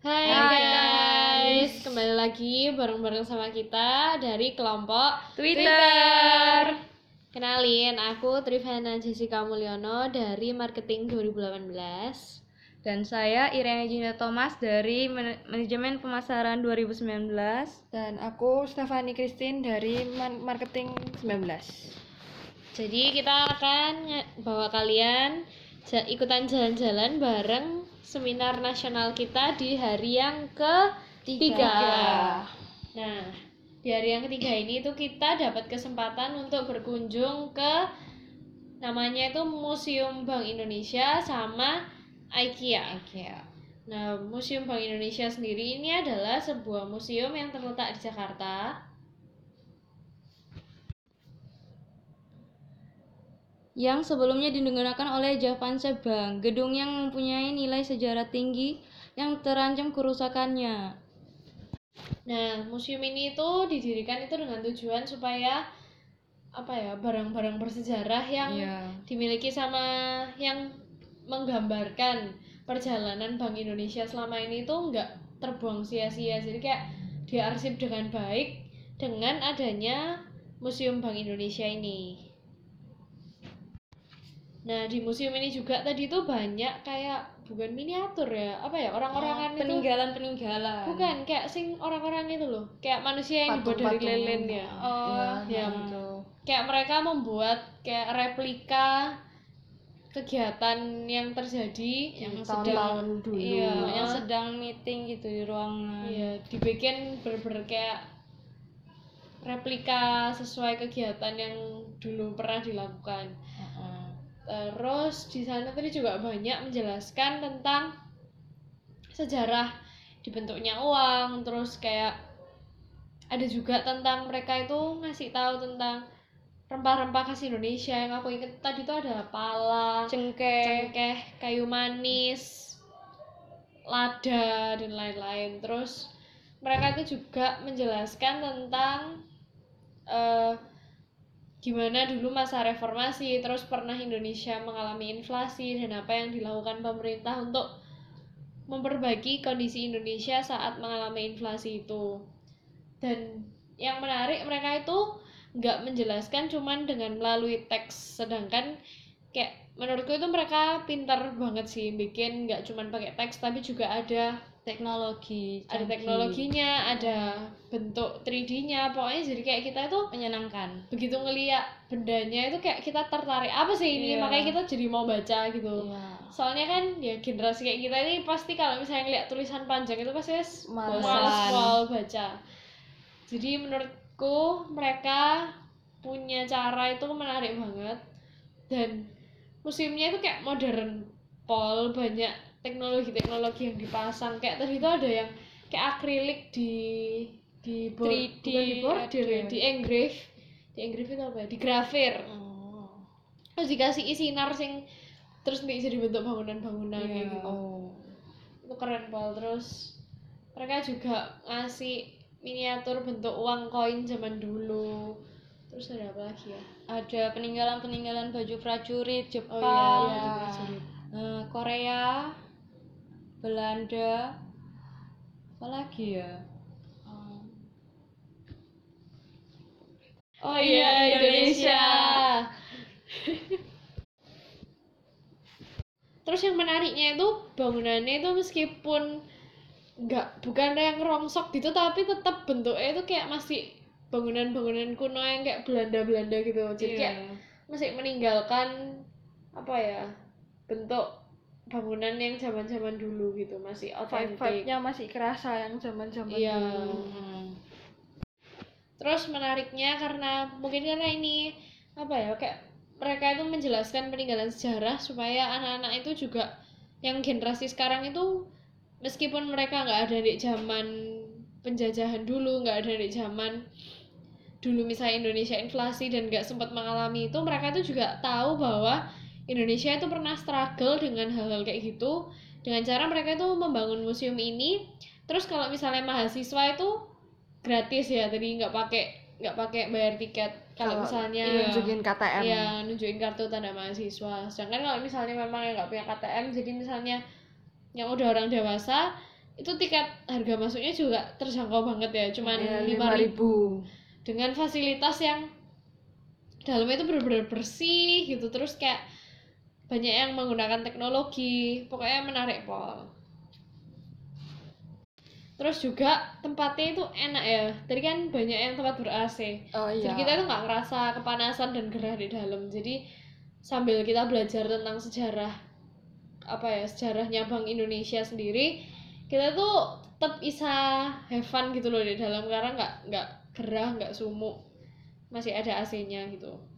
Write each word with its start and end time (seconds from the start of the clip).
Hai, 0.00 0.32
Hai, 0.32 0.64
guys, 0.64 1.84
kembali 1.84 2.16
lagi 2.16 2.72
bareng-bareng 2.72 3.20
sama 3.20 3.52
kita 3.52 4.16
dari 4.16 4.56
kelompok 4.56 5.36
Twitter. 5.36 6.72
Kenalin, 7.28 8.00
aku 8.00 8.40
Trivena 8.40 8.96
Jessica 8.96 9.44
Mulyono 9.44 10.08
dari 10.08 10.56
Marketing 10.56 11.04
2018. 11.04 12.40
Dan 12.80 13.04
saya 13.04 13.52
Irene 13.52 13.92
Jinda 13.92 14.16
Thomas 14.16 14.56
dari 14.56 15.04
Man- 15.04 15.36
Manajemen 15.52 16.00
Pemasaran 16.00 16.64
2019. 16.64 17.68
Dan 17.92 18.16
aku 18.24 18.64
Stefani 18.64 19.12
Christine 19.12 19.60
dari 19.60 20.08
Man- 20.16 20.40
Marketing 20.40 20.96
19. 21.20 21.92
Jadi 22.72 23.20
kita 23.20 23.52
akan 23.52 23.92
bawa 24.40 24.72
kalian 24.72 25.44
ikutan 26.08 26.48
jalan-jalan 26.48 27.20
bareng 27.20 27.79
seminar 28.00 28.58
nasional 28.58 29.12
kita 29.12 29.56
di 29.56 29.76
hari 29.76 30.18
yang 30.18 30.48
ketiga. 30.52 31.76
Nah, 32.96 33.22
di 33.80 33.88
hari 33.88 34.12
yang 34.12 34.26
ketiga 34.28 34.50
ini 34.52 34.84
tuh 34.84 34.92
kita 34.92 35.40
dapat 35.40 35.70
kesempatan 35.70 36.36
untuk 36.36 36.68
berkunjung 36.68 37.56
ke 37.56 37.74
namanya 38.80 39.30
itu 39.30 39.44
Museum 39.44 40.24
Bank 40.24 40.44
Indonesia 40.44 41.20
sama 41.20 41.86
IKEA. 42.32 43.00
IKEA. 43.04 43.40
Nah, 43.88 44.20
Museum 44.20 44.64
Bank 44.68 44.80
Indonesia 44.80 45.28
sendiri 45.28 45.80
ini 45.80 45.92
adalah 45.92 46.40
sebuah 46.40 46.88
museum 46.88 47.32
yang 47.36 47.52
terletak 47.52 47.96
di 47.96 48.00
Jakarta. 48.08 48.89
Yang 53.80 54.12
sebelumnya 54.12 54.52
digunakan 54.52 55.08
oleh 55.16 55.40
Japanse 55.40 55.96
Bank, 56.04 56.44
gedung 56.44 56.76
yang 56.76 56.92
mempunyai 56.92 57.48
nilai 57.56 57.80
sejarah 57.80 58.28
tinggi 58.28 58.76
yang 59.16 59.40
terancam 59.40 59.88
kerusakannya. 59.96 61.00
Nah, 62.28 62.50
museum 62.68 63.00
ini 63.00 63.32
itu 63.32 63.48
didirikan 63.72 64.20
itu 64.20 64.36
dengan 64.36 64.60
tujuan 64.60 65.08
supaya 65.08 65.64
apa 66.50 66.74
ya 66.76 66.92
barang-barang 66.98 67.56
bersejarah 67.62 68.26
yang 68.28 68.52
Iya. 68.58 68.76
dimiliki 69.08 69.48
sama 69.48 69.80
yang 70.36 70.68
menggambarkan 71.24 72.34
perjalanan 72.66 73.38
Bank 73.38 73.54
Indonesia 73.54 74.02
selama 74.04 74.34
ini 74.36 74.66
itu 74.66 74.74
nggak 74.74 75.40
terbuang 75.40 75.86
sia-sia 75.86 76.42
jadi 76.42 76.58
kayak 76.58 76.82
diarsip 77.30 77.78
dengan 77.78 78.10
baik 78.10 78.66
dengan 78.98 79.38
adanya 79.40 80.20
Museum 80.60 80.98
Bank 81.00 81.16
Indonesia 81.16 81.64
ini. 81.64 82.29
Nah 84.60 84.84
di 84.84 85.00
museum 85.00 85.32
ini 85.32 85.48
juga 85.48 85.80
tadi 85.80 86.04
tuh 86.04 86.28
banyak 86.28 86.84
kayak 86.84 87.24
bukan 87.48 87.74
miniatur 87.74 88.30
ya 88.30 88.60
apa 88.60 88.78
ya 88.78 88.94
orang-orangan 88.94 89.58
itu 89.58 89.62
peninggalan-peninggalan. 89.66 90.86
bukan 90.86 91.16
kayak 91.26 91.50
sing 91.50 91.74
orang-orang 91.82 92.30
itu 92.30 92.46
loh 92.46 92.62
kayak 92.78 93.02
manusia 93.02 93.42
yang 93.42 93.58
dibuat 93.58 93.98
dari 93.98 93.98
lilin 93.98 94.42
ya 94.46 94.66
Oh, 94.78 95.34
ya 95.50 95.66
gitu. 95.66 96.22
kayak 96.46 96.70
mereka 96.70 97.02
membuat 97.02 97.58
kayak 97.82 98.06
replika 98.14 99.18
kegiatan 100.10 100.78
yang 101.06 101.34
terjadi 101.34 101.94
Yang 102.18 102.46
sedang 102.46 102.66
tahun-tahun 102.70 103.06
dulu. 103.22 103.34
Iya, 103.38 103.74
yang 103.94 104.06
Ah. 104.06 104.14
sedang 104.14 104.46
meeting 104.54 104.98
gitu 105.08 105.26
di 105.26 105.42
ruangan. 105.42 106.06
iya 106.06 106.30
dibikin 106.46 107.18
ber-ber 107.22 107.66
kayak 107.66 108.06
replika 109.40 110.30
sesuai 110.30 110.76
kegiatan 110.78 111.32
yang 111.32 111.54
dulu 111.96 112.36
pernah 112.36 112.60
dilakukan 112.60 113.26
Heeh. 113.32 113.69
Terus 114.50 115.30
di 115.30 115.46
sana 115.46 115.70
tadi 115.70 115.94
juga 115.94 116.18
banyak 116.18 116.66
menjelaskan 116.66 117.38
tentang 117.38 117.94
sejarah 119.14 119.70
dibentuknya 120.26 120.82
uang 120.82 121.46
terus 121.46 121.78
kayak 121.78 122.18
ada 123.30 123.46
juga 123.46 123.86
tentang 123.86 124.26
mereka 124.26 124.66
itu 124.66 124.78
ngasih 125.00 125.30
tahu 125.30 125.62
tentang 125.62 126.02
rempah-rempah 126.70 127.30
khas 127.30 127.42
Indonesia 127.46 127.94
yang 127.94 128.14
aku 128.14 128.30
inget 128.30 128.58
tadi 128.62 128.86
itu 128.86 128.94
ada 128.94 129.26
pala 129.30 130.06
Cengkeh. 130.06 130.90
cengkeh, 130.90 131.18
kayu 131.42 131.66
manis, 131.66 132.78
lada 133.82 134.78
dan 134.78 134.92
lain-lain. 134.94 135.58
Terus 135.58 136.14
mereka 136.62 136.94
itu 136.94 137.18
juga 137.18 137.58
menjelaskan 137.66 138.34
tentang 138.38 139.26
eh, 140.06 140.54
gimana 141.60 142.08
dulu 142.08 142.32
masa 142.32 142.64
reformasi, 142.64 143.44
terus 143.44 143.68
pernah 143.68 143.96
Indonesia 143.96 144.56
mengalami 144.64 145.20
inflasi 145.20 145.76
dan 145.76 145.92
apa 145.92 146.12
yang 146.16 146.32
dilakukan 146.32 146.80
pemerintah 146.80 147.44
untuk 147.44 147.80
memperbaiki 148.64 149.44
kondisi 149.44 149.92
Indonesia 149.92 150.40
saat 150.40 150.80
mengalami 150.80 151.36
inflasi 151.36 151.84
itu. 151.84 152.24
Dan 153.00 153.44
yang 153.76 154.00
menarik 154.00 154.44
mereka 154.48 154.80
itu 154.80 154.98
nggak 155.56 155.84
menjelaskan 155.84 156.48
cuman 156.48 156.88
dengan 156.88 157.20
melalui 157.20 157.68
teks, 157.68 158.22
sedangkan 158.22 158.80
kayak 159.36 159.60
menurutku 159.80 160.12
itu 160.12 160.28
mereka 160.28 160.84
pintar 160.84 161.32
banget 161.38 161.66
sih 161.70 161.88
bikin 161.94 162.44
nggak 162.44 162.66
cuman 162.66 162.92
pakai 162.92 163.14
teks 163.14 163.38
tapi 163.38 163.62
juga 163.62 163.88
ada 163.88 164.36
teknologi 164.60 165.64
ada 165.72 165.88
teknologinya 165.88 166.92
ada 166.92 167.48
bentuk 167.72 168.20
3D-nya 168.28 168.92
pokoknya 168.92 169.22
jadi 169.24 169.42
kayak 169.46 169.62
kita 169.72 169.80
itu 169.88 170.00
menyenangkan. 170.12 170.68
Begitu 170.92 171.16
ngeliat 171.16 171.64
bendanya 171.88 172.52
itu 172.52 172.58
kayak 172.60 172.84
kita 172.84 173.08
tertarik 173.08 173.50
apa 173.50 173.72
sih 173.72 173.88
ini? 173.88 174.06
Iya. 174.14 174.18
makanya 174.20 174.44
kita 174.52 174.60
jadi 174.68 174.84
mau 174.92 175.08
baca 175.08 175.48
gitu. 175.48 175.88
Iya. 175.88 176.06
soalnya 176.30 176.62
kan 176.70 176.84
ya 177.02 177.18
generasi 177.18 177.66
kayak 177.66 177.80
kita 177.90 177.96
ini 178.06 178.14
pasti 178.22 178.54
kalau 178.54 178.78
misalnya 178.78 179.02
ngeliat 179.10 179.26
tulisan 179.26 179.66
panjang 179.66 179.98
itu 179.98 180.12
pasti 180.14 180.32
males 180.70 181.02
mau 181.50 181.84
baca. 181.90 182.26
Jadi 183.26 183.50
menurutku 183.58 184.70
mereka 184.70 185.50
punya 186.00 186.46
cara 186.46 186.94
itu 186.94 187.06
menarik 187.10 187.58
banget. 187.58 187.98
Dan 188.70 189.10
museumnya 189.66 190.14
itu 190.14 190.18
kayak 190.22 190.46
modern. 190.46 191.06
Pol 191.50 191.90
banyak 191.90 192.30
teknologi-teknologi 192.60 193.62
yang 193.66 193.76
dipasang 193.76 194.36
kayak 194.38 194.60
tadi 194.60 194.76
itu 194.76 194.88
ada 194.88 195.08
yang 195.08 195.28
kayak 195.68 195.96
akrilik 195.96 196.40
di 196.50 196.72
di 197.60 197.92
board, 197.92 198.08
3D 198.40 198.44
bukan 198.44 198.64
di 198.64 198.74
bordir 198.80 199.26
ya, 199.26 199.42
di 199.46 199.58
engrave 199.60 200.18
di 200.72 200.80
engrave 200.80 201.10
itu 201.10 201.22
apa 201.22 201.36
ya 201.38 201.46
di 201.46 201.56
grafir 201.56 202.14
Oh. 202.26 202.88
terus 203.52 203.68
dikasih 203.68 204.04
sinar 204.12 204.52
sing 204.52 204.88
terus 205.40 205.60
bisa 205.62 205.88
dibentuk 205.88 206.20
bangunan-bangunan 206.20 207.00
Iya. 207.00 207.08
kayak 207.10 207.26
gitu 207.32 207.48
Oh. 207.48 207.92
itu 208.64 208.74
keren 208.74 209.08
pol 209.08 209.32
terus 209.34 209.96
mereka 210.52 210.80
juga 210.80 211.16
ngasih 211.44 211.96
miniatur 212.40 213.04
bentuk 213.04 213.32
uang 213.34 213.68
koin 213.68 214.04
zaman 214.04 214.40
dulu 214.40 215.16
terus 215.68 215.92
ada 215.92 216.08
apa 216.08 216.32
lagi 216.32 216.48
ya 216.50 216.60
ada 216.90 217.22
peninggalan-peninggalan 217.30 218.34
baju 218.34 218.54
prajurit 218.58 219.30
Jepang, 219.30 219.62
oh 219.62 220.08
iya, 220.08 220.16
iya. 220.16 220.30
prajurit. 220.34 220.82
eh, 221.10 221.42
Korea, 221.46 222.02
Belanda, 223.42 224.36
apa 225.56 225.66
lagi 225.68 226.16
ya? 226.20 226.30
Oh, 227.06 227.44
oh 230.42 230.58
iya 230.60 231.16
Indonesia. 231.16 231.80
Terus 236.24 236.40
yang 236.46 236.56
menariknya 236.60 237.06
itu 237.16 237.28
bangunannya 237.58 238.14
itu 238.24 238.28
meskipun 238.40 239.02
nggak 240.00 240.26
bukan 240.44 240.70
yang 240.78 240.98
rongsok 241.04 241.46
gitu 241.56 241.70
tapi 241.76 242.00
tetap 242.08 242.36
bentuknya 242.48 242.88
itu 242.96 243.02
kayak 243.10 243.28
masih 243.34 243.60
bangunan-bangunan 244.12 244.90
kuno 245.00 245.20
yang 245.20 245.42
kayak 245.46 245.62
Belanda-Belanda 245.68 246.38
gitu. 246.48 246.62
Jadi 246.80 246.92
kayak 246.96 247.16
Iya. 247.20 247.34
masih 247.70 247.88
meninggalkan 247.98 248.68
apa 249.54 249.74
ya 249.76 250.02
bentuk 250.70 251.19
bangunan 251.70 252.18
yang 252.18 252.34
zaman-zaman 252.36 252.98
dulu 252.98 253.30
gitu 253.38 253.54
masih 253.62 253.94
otentik 253.94 254.36
Vibe-nya 254.36 254.82
masih 254.82 255.06
kerasa 255.06 255.54
yang 255.54 255.78
zaman-zaman 255.78 256.34
Iya. 256.34 256.58
dulu. 256.58 257.06
Terus 259.00 259.22
menariknya 259.32 259.96
karena 259.96 260.50
mungkin 260.60 260.84
karena 260.84 261.08
ini 261.08 261.56
apa 261.96 262.12
ya 262.12 262.34
kayak 262.36 262.58
mereka 263.00 263.32
itu 263.32 263.44
menjelaskan 263.48 264.12
peninggalan 264.12 264.52
sejarah 264.52 265.00
supaya 265.00 265.56
anak-anak 265.56 266.04
itu 266.04 266.28
juga 266.28 266.60
yang 267.00 267.24
generasi 267.24 267.64
sekarang 267.64 268.04
itu 268.04 268.44
meskipun 269.00 269.48
mereka 269.48 269.88
nggak 269.88 270.12
ada 270.12 270.18
di 270.20 270.36
zaman 270.36 270.86
penjajahan 271.64 272.28
dulu 272.28 272.60
nggak 272.60 272.84
ada 272.84 272.92
di 273.00 273.08
zaman 273.08 273.64
dulu 274.60 274.84
misalnya 274.84 275.24
Indonesia 275.24 275.56
inflasi 275.56 276.12
dan 276.12 276.28
nggak 276.28 276.44
sempat 276.44 276.68
mengalami 276.76 277.32
itu 277.32 277.38
mereka 277.40 277.72
itu 277.72 277.96
juga 277.96 278.20
tahu 278.20 278.60
bahwa 278.60 279.08
Indonesia 279.50 279.90
itu 279.98 280.06
pernah 280.06 280.38
struggle 280.38 281.02
dengan 281.02 281.26
hal-hal 281.34 281.66
kayak 281.66 281.82
gitu 281.82 282.30
dengan 282.62 282.86
cara 282.86 283.10
mereka 283.10 283.34
itu 283.34 283.46
membangun 283.58 284.06
museum 284.06 284.38
ini 284.38 284.86
terus 285.26 285.50
kalau 285.50 285.66
misalnya 285.66 286.06
mahasiswa 286.06 286.78
itu 286.78 286.88
gratis 287.66 288.06
ya 288.06 288.30
tadi 288.30 288.62
nggak 288.62 288.70
pakai 288.70 289.04
nggak 289.40 289.56
pakai 289.56 289.82
bayar 289.90 290.14
tiket 290.20 290.52
kalau 290.76 291.00
misalnya 291.04 291.44
iya. 291.44 291.60
nunjukin 291.68 292.00
KTM. 292.04 292.42
ya 292.44 292.64
nunjukin 292.84 293.18
kartu 293.20 293.48
tanda 293.48 293.72
mahasiswa 293.72 294.48
sedangkan 294.48 294.80
kalau 294.84 294.98
misalnya 295.00 295.34
memang 295.34 295.60
yang 295.64 295.74
nggak 295.80 295.88
punya 295.88 296.04
KTM 296.04 296.44
jadi 296.52 296.70
misalnya 296.76 297.16
yang 297.96 298.08
udah 298.12 298.26
orang 298.36 298.46
dewasa 298.52 299.16
itu 299.58 299.76
tiket 299.76 300.06
harga 300.24 300.54
masuknya 300.56 300.92
juga 300.94 301.20
terjangkau 301.36 301.84
banget 301.84 302.10
ya 302.14 302.26
cuman 302.32 302.58
Ya, 302.60 302.80
lima 302.86 303.12
5.000. 303.12 303.22
ribu 303.28 303.52
dengan 304.24 304.52
fasilitas 304.56 305.20
yang 305.20 305.48
dalamnya 306.64 307.00
itu 307.00 307.06
benar-benar 307.08 307.44
bersih 307.48 308.28
gitu 308.28 308.52
terus 308.52 308.76
kayak 308.76 309.00
banyak 309.90 310.14
yang 310.22 310.30
menggunakan 310.38 310.86
teknologi 310.86 311.84
pokoknya 311.90 312.22
menarik 312.22 312.62
pol 312.62 313.10
terus 315.60 315.76
juga 315.84 316.40
tempatnya 316.40 316.96
itu 316.96 317.04
enak 317.04 317.44
ya. 317.44 317.64
Tadi 317.84 318.00
kan 318.00 318.16
banyak 318.32 318.58
yang 318.64 318.74
tempat 318.80 318.96
ber 318.96 319.12
AC 319.12 319.68
Oh 319.76 319.92
iya. 319.92 320.08
jadi 320.08 320.14
kita 320.24 320.30
itu 320.40 320.44
nggak 320.48 320.62
ngerasa 320.64 320.98
kepanasan 321.20 321.76
dan 321.76 321.92
gerah 321.92 322.16
di 322.16 322.32
dalam. 322.32 322.72
Jadi 322.72 323.04
sambil 323.60 324.00
kita 324.00 324.24
belajar 324.24 324.64
tentang 324.64 324.96
sejarah 324.96 325.52
apa 326.48 326.64
ya 326.64 326.88
sejarahnya 326.88 327.44
Bank 327.44 327.68
Indonesia 327.68 328.24
sendiri 328.24 328.80
kita 329.28 329.52
tuh 329.52 330.00
tetap 330.16 330.40
bisa 330.40 330.72
have 331.28 331.44
fun 331.44 331.76
gitu 331.76 331.92
loh 331.92 332.00
di 332.00 332.16
dalam. 332.16 332.48
Karena 332.48 332.72
nggak 332.80 332.92
nggak 333.12 333.26
gerah 333.60 333.90
nggak 334.00 334.16
sumuk. 334.16 334.64
Masih 335.28 335.52
ada 335.52 335.84
AC-nya 335.84 336.24
gitu 336.32 336.69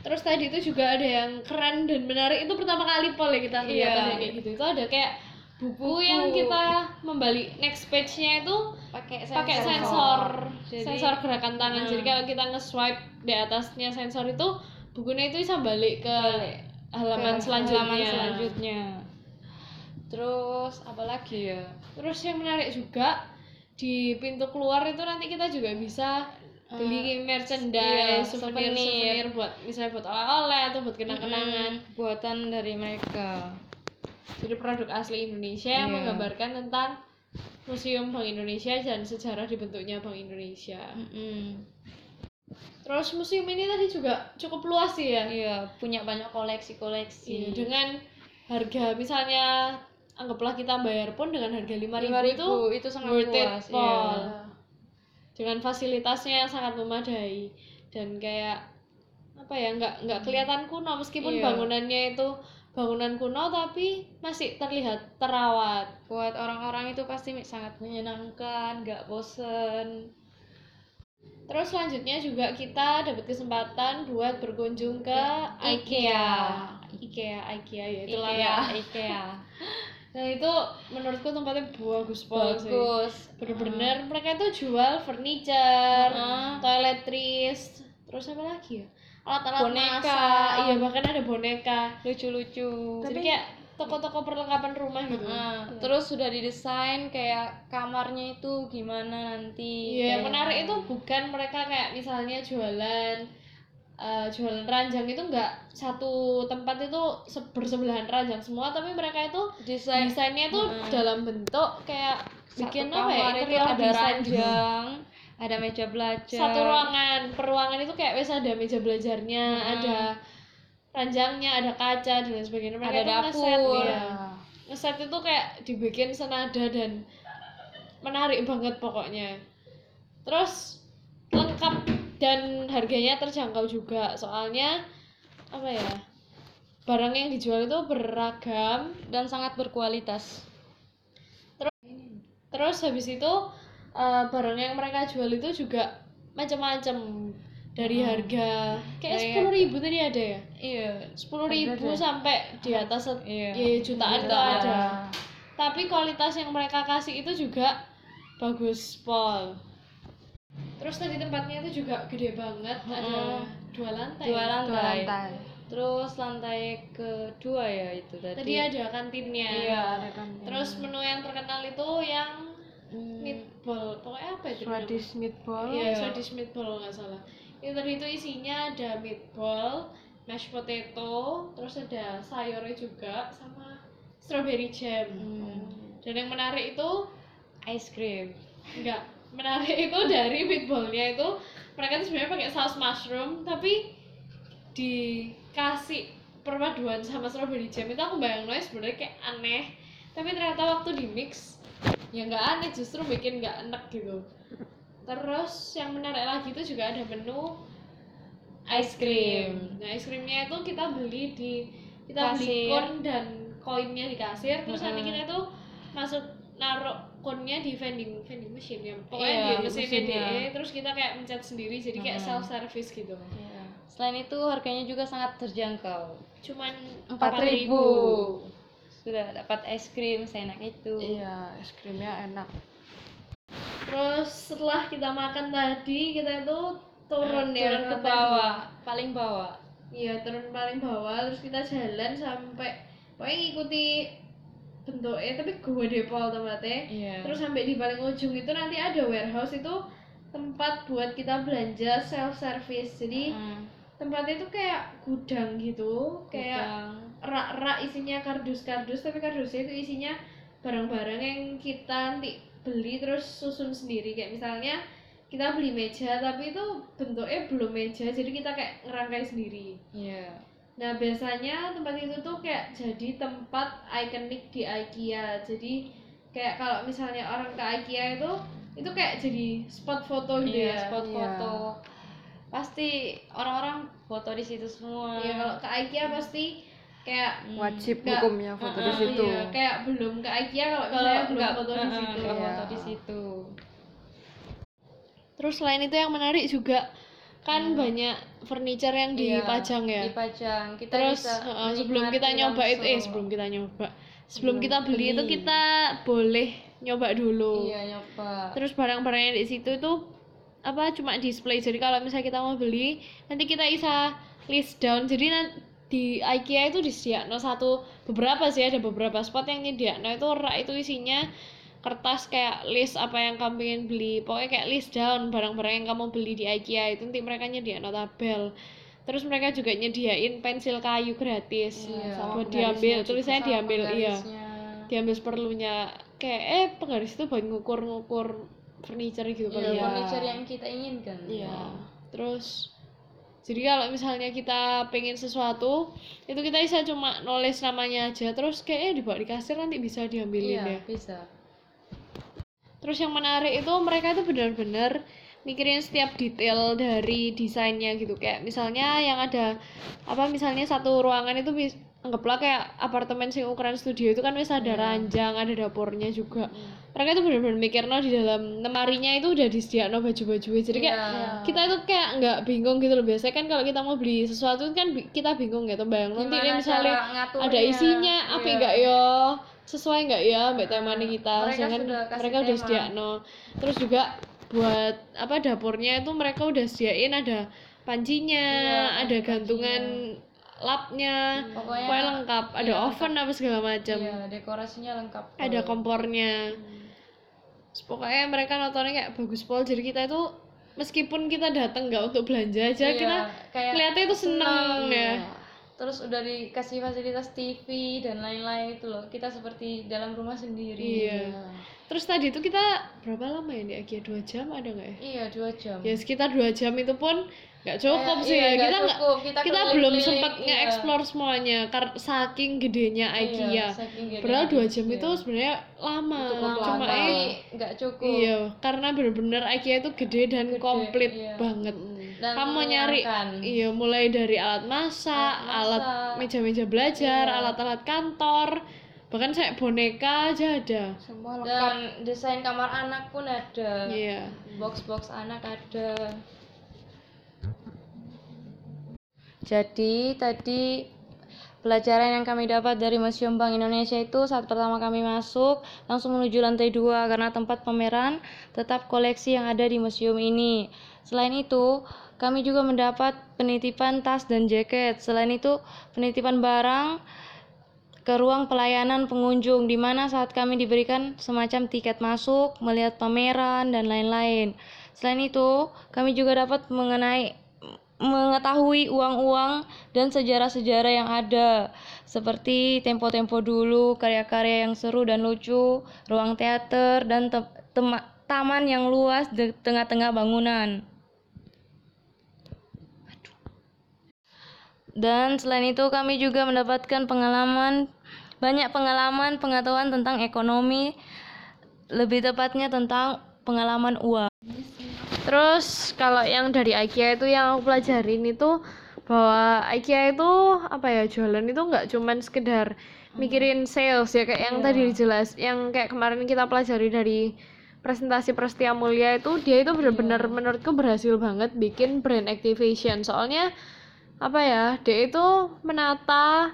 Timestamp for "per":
117.30-117.44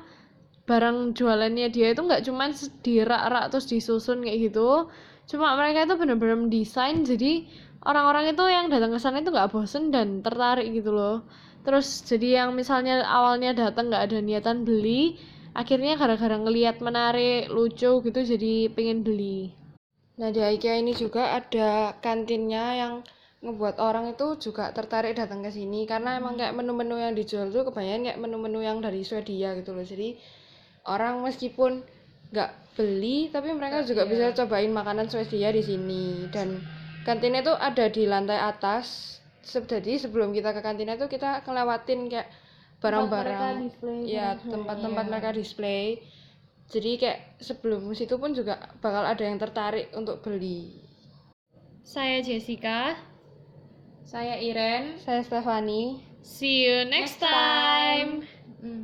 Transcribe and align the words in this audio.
barang 0.67 1.15
jualannya 1.19 1.67
dia 1.75 1.95
itu 1.95 2.01
nggak 2.03 2.23
cuman 2.27 2.51
di 2.83 3.03
rak-rak 3.03 3.45
terus 3.55 3.67
disusun 3.71 4.23
kayak 4.23 4.51
gitu. 4.51 4.91
Cuma 5.27 5.59
mereka 5.59 5.87
itu 5.91 5.95
benar-benar 5.99 6.39
mendesain 6.39 7.03
jadi 7.03 7.47
orang-orang 7.83 8.31
itu 8.31 8.45
yang 8.47 8.67
datang 8.71 8.95
ke 8.95 8.99
sana 9.03 9.23
itu 9.23 9.31
nggak 9.35 9.51
bosen 9.51 9.91
dan 9.91 10.23
tertarik 10.23 10.71
gitu 10.71 10.95
loh. 10.95 11.27
Terus 11.67 12.07
jadi 12.07 12.47
yang 12.47 12.55
misalnya 12.55 13.03
awalnya 13.03 13.51
datang 13.51 13.91
nggak 13.91 14.11
ada 14.11 14.19
niatan 14.23 14.63
beli 14.63 15.19
akhirnya 15.57 15.99
gara-gara 15.99 16.37
ngelihat 16.39 16.79
menarik 16.79 17.51
lucu 17.51 18.03
gitu 18.07 18.21
jadi 18.23 18.71
pengen 18.71 19.03
beli. 19.03 19.51
Nah 20.23 20.31
di 20.31 20.41
IKEA 20.41 20.79
ini 20.79 20.95
juga 20.95 21.43
ada 21.43 21.99
kantinnya 21.99 22.65
yang 22.79 22.95
ngebuat 23.47 23.79
orang 23.79 24.11
itu 24.11 24.37
juga 24.43 24.75
tertarik 24.75 25.15
datang 25.15 25.41
ke 25.41 25.51
sini. 25.55 25.87
Karena 25.87 26.19
emang 26.19 26.35
kayak 26.35 26.53
menu-menu 26.53 26.99
yang 26.99 27.15
dijual 27.15 27.49
tuh 27.55 27.71
kebanyakan 27.71 28.11
kayak 28.11 28.19
menu-menu 28.19 28.61
yang 28.61 28.83
dari 28.83 29.07
Swedia 29.07 29.55
gitu 29.55 29.73
loh. 29.73 29.87
Jadi 29.87 30.19
orang 30.87 31.23
meskipun 31.23 31.87
nggak 32.27 32.51
beli 32.75 33.31
tapi 33.31 33.55
mereka 33.55 33.87
juga 33.87 34.03
bisa 34.05 34.35
cobain 34.35 34.75
makanan 34.75 35.07
Swedia 35.07 35.55
di 35.55 35.63
sini. 35.63 36.27
Dan 36.35 36.59
kantinnya 37.07 37.47
itu 37.47 37.55
ada 37.55 37.87
di 37.87 38.03
lantai 38.05 38.43
atas. 38.43 39.19
Jadi 39.47 40.03
sebelum 40.03 40.35
kita 40.35 40.51
ke 40.51 40.61
kantinnya 40.61 40.99
itu 40.99 41.07
kita 41.07 41.47
ngelewatin 41.47 42.11
kayak 42.11 42.29
barang-barang. 42.83 43.71
ya 44.05 44.35
tempat-tempat 44.43 45.05
mereka 45.07 45.31
display. 45.31 46.03
Jadi 46.67 46.99
kayak 46.99 47.39
sebelum 47.39 47.95
situ 47.95 48.19
pun 48.19 48.35
juga 48.35 48.59
bakal 48.83 49.07
ada 49.07 49.23
yang 49.23 49.39
tertarik 49.39 49.95
untuk 49.95 50.19
beli. 50.19 50.83
Saya 51.87 52.19
Jessica. 52.19 52.99
Saya 54.07 54.39
Iren. 54.39 55.03
saya 55.03 55.27
Stefani 55.27 55.99
See 56.23 56.63
you 56.63 56.87
next 56.87 57.19
time. 57.19 58.23
Hmm. 58.63 58.83